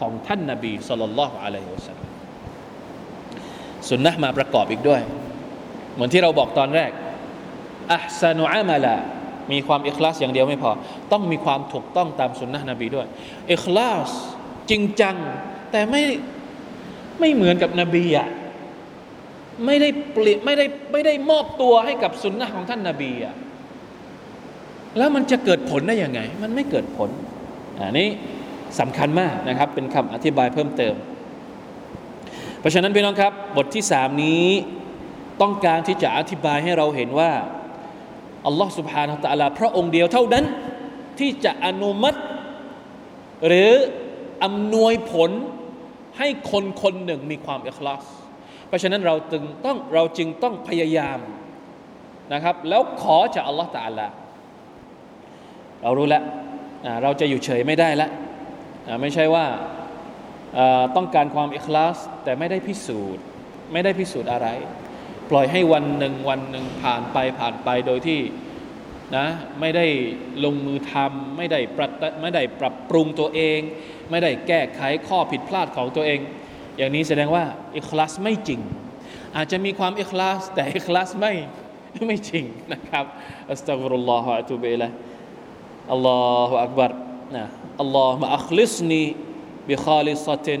[0.00, 2.10] ของท่านนาบีสุลต่านละฮ์อะลัยฮิวสัลลัม
[3.88, 5.00] สุนนะมาประกอบอีกด้วย
[5.96, 6.90] เหมือนที่เราบอกตอนแรก
[7.92, 8.96] อัพซานุอามาละ
[9.52, 10.70] มีความอิคลาสอย่างเดียวไม่พอ
[11.12, 13.06] ต้องมีความถูกต้องตามสุนนะนบีด้วย
[13.52, 14.10] อิคลาส
[14.70, 15.16] จริงจัง
[15.70, 16.02] แต่ไม่
[17.20, 18.28] ไม่เหมือนกับนบีอะ
[19.66, 23.34] ไม่ได้เปลี่ยนไม่ได้ไม่ได้มอบตัวให้กับสุนนะของท่านนาบีอะ
[24.98, 27.10] แล้วมันจะเกิดผลได้ยังไง มันไม่เกิดผล
[27.78, 28.08] อันนี้
[28.80, 30.94] สำคัญมากนะครับ เป็นคำอธิบายเพิ่มเติม
[32.60, 34.46] เพราะฉะนั้นพี่น้องครับ บทที่สามนี้
[35.42, 37.32] ต้องการที่จะอธิบายให้เราเห็นว่า
[38.46, 40.44] อัลลอฮ์สุบฮานาตะลาพระองค์เดียวเท่านั้น
[41.18, 42.18] ที่จะอนุมัติ
[43.46, 43.72] หรือ
[44.44, 45.30] อำนวยผล
[46.18, 48.00] ให้คนคนหนึ่งมีความเอกลาก
[48.68, 51.18] เพราะฉะนั้นเราจึงต้องเราจึงต้องพยายาม
[52.32, 54.06] นะครับ แล้วขอจากอัลลอฮ์ตะลา
[55.82, 56.22] เรารู้แล้ว
[57.02, 58.10] เราจะอยู่เฉยไม่ได้แล้ว
[59.00, 59.46] ไม่ใช่ว่า
[60.96, 63.22] ต้องการความเอกลากแต่ไม่ได้พิสูจน์
[63.72, 64.48] ไม่ได้พิสูจน์อะไร
[65.30, 68.20] ปล่อยให้วันหนึ่งวันหนึ่งผ่านไปผ่านไปโดยที่
[69.16, 69.26] นะ
[69.60, 69.86] ไม่ได้
[70.44, 73.60] ลงมือทำไม่ได้ปรับไม่ได้ปรับปรุงตัวเอง
[74.10, 76.20] ไม่ได้แก้ไขข้อผิดพลาดของตัวเอง
[76.78, 77.44] อย่างนี้แสดงว่า
[77.76, 78.60] อิคลาสไม่จริง
[79.36, 81.32] อาจจะมีความอิคลาสแต่อิคลาสไม่
[82.06, 83.04] ไม่จริงนะครับ
[83.50, 84.88] อัสตัฆฟิรุลลอฮฺอะตุบิละ
[85.92, 86.92] อัลลอฮฺอักบัร
[87.36, 87.44] นะ
[87.80, 89.02] อัลลอฮฺมาอัคลิสนี
[89.70, 90.60] บิคาลิซติน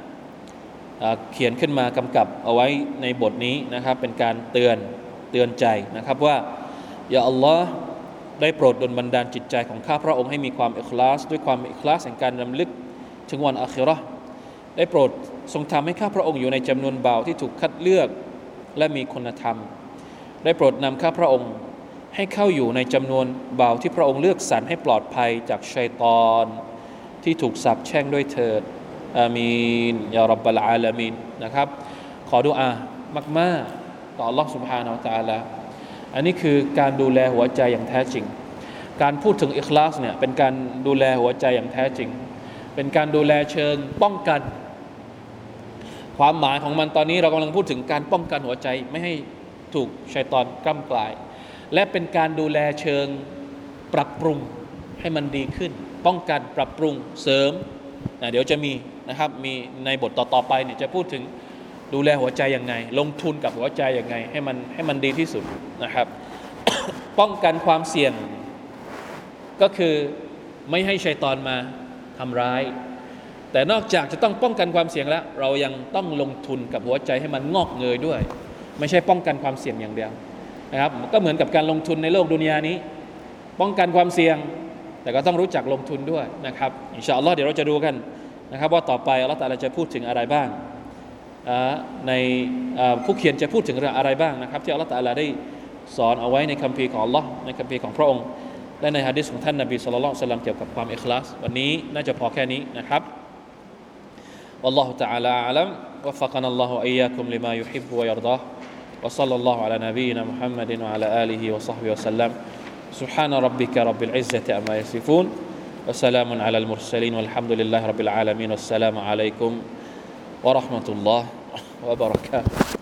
[1.33, 2.67] เขียนขึ้นมากำกับเอาไว้
[3.01, 4.77] ในบทนี้นะครับ เป็นการเตือน
[5.31, 5.65] เตือนใจ
[5.97, 6.35] นะครับว่า
[7.09, 7.67] อย่าอัลลอฮ์
[8.41, 12.69] ได้โปรดดลบันดาลจิตใจของข้าพระองค์ให้มีความอิคลาส ด้วยความอิคลาสแห่งการรำลึก
[13.29, 13.95] ถึงวันอัครา
[14.77, 15.09] ได้โปรด
[15.53, 18.07] ทรงทำให้ข้าพระองค์อยู่ในจำนวนเบาที่ถูกคัดเลือก
[18.77, 19.57] และมีคุณธรรม
[20.43, 21.51] ได้โปรดนำข้าพระองค์
[22.15, 23.25] ให้เข้าอยู่ในจำนวน
[23.55, 26.45] เบาที่พระองค์เลือกสรรให้ปลอดภัยจากชัยตอน
[27.23, 28.61] ที่ถูกสับแช่งด้วยเถิด
[29.18, 29.50] อามี
[29.92, 31.14] นยารับบลอาลามีน
[31.44, 31.68] นะครับ
[32.28, 32.68] ขอดุอา
[33.38, 35.38] มากๆต่อ Allah سبحانه และ تعالى
[36.14, 38.24] อันนี้คือการดูแลหัวใจอย่างแท้จริง
[39.02, 40.54] การพูดถึงอิคลาสเนี่ยเป็นการ
[40.86, 42.08] ดูแลหัวใจอย่างแท้จริง
[42.74, 44.40] เป็นการดูแลเชิงป้องกัน
[46.18, 49.14] ความหมายของมันตอนนี้เรากำลังพูดถึงการป้องกันหัวใจไม่ให้
[49.74, 51.12] ถูกชัยตอนกล้ำกลาย
[51.74, 53.06] และเป็นการดูแลเชิง
[53.94, 54.38] ปรับปรุง
[55.00, 55.72] ให้มันดีขึ้น
[56.06, 57.52] ป้องกันปรับปรุงเสริม
[58.20, 58.72] นะเดี๋ยวจะมี
[59.09, 59.53] นะครับมี
[59.85, 61.23] ในบทต่อๆไปเนี่ยจะพูดถึง
[61.93, 65.43] ดูแลหัวใจยังไง ลงทุนกับหัวใจยังไง ให้มันให้มันดีที่สุด
[65.83, 66.07] นะครับ
[67.19, 68.13] ป้องกันความเสี่ยง
[69.61, 69.93] ก็คือ
[70.69, 71.55] ไม่ให้ชัยตอนมา
[72.19, 72.61] ทำร้าย
[73.51, 78.19] แต่นอกจากจะต้องป้องกันความเสี่ยงแล้ว เรายังต้องลงทุนกับหัวใจให้มันงอกเงยด้วย
[78.79, 80.11] ไม่ใช่ป้องกันความเสี่ยงอย่างเดียว
[80.73, 82.75] นะครับก็เหมือนกับการลงทุนในโลกดุนยานี้
[83.61, 84.35] ป้องกันความเสี่ยง
[85.03, 87.95] แต่ก็ต้องรู้จักลงทุนด้วยนะครับอินชาอัลลอฮ์เดี๋ยวเราจะดูกัน
[88.52, 90.48] นะครับ ว่าต่อไปอัลลอฮ์ตาลาจะพูดถึงอะไรบ้าง
[92.08, 92.12] ใน
[93.04, 95.26] ผู้เขียนจะพูดถึงเรื่องอะไรบ้างนะครับ ที่อัลลอฮฺตาลาได้
[95.96, 98.24] สอนเอาไว้ในคัมภีร์ของอัลลอฮ์ในคัมภีร์ของพระองค์
[98.80, 103.02] และในฮะดิษของท่านนบีสุลต่านสลัมเกี่ยวกับความอิคลาสวันนี้น่าจะพอแค่นี้นะครับ
[104.62, 105.68] والله تعالى أعلم
[106.06, 108.40] وفقنا الله وإياكم لما يحب ويرضاه
[109.02, 112.30] وصلى الله على نبينا محمد وعلى آله وصحبه وسلم
[112.92, 115.24] سبحان ربك رب العزة أما يصفون
[115.87, 119.51] وسلام على المرسلين والحمد لله رب العالمين والسلام عليكم
[120.43, 121.23] ورحمة الله
[121.87, 122.80] وبركاته.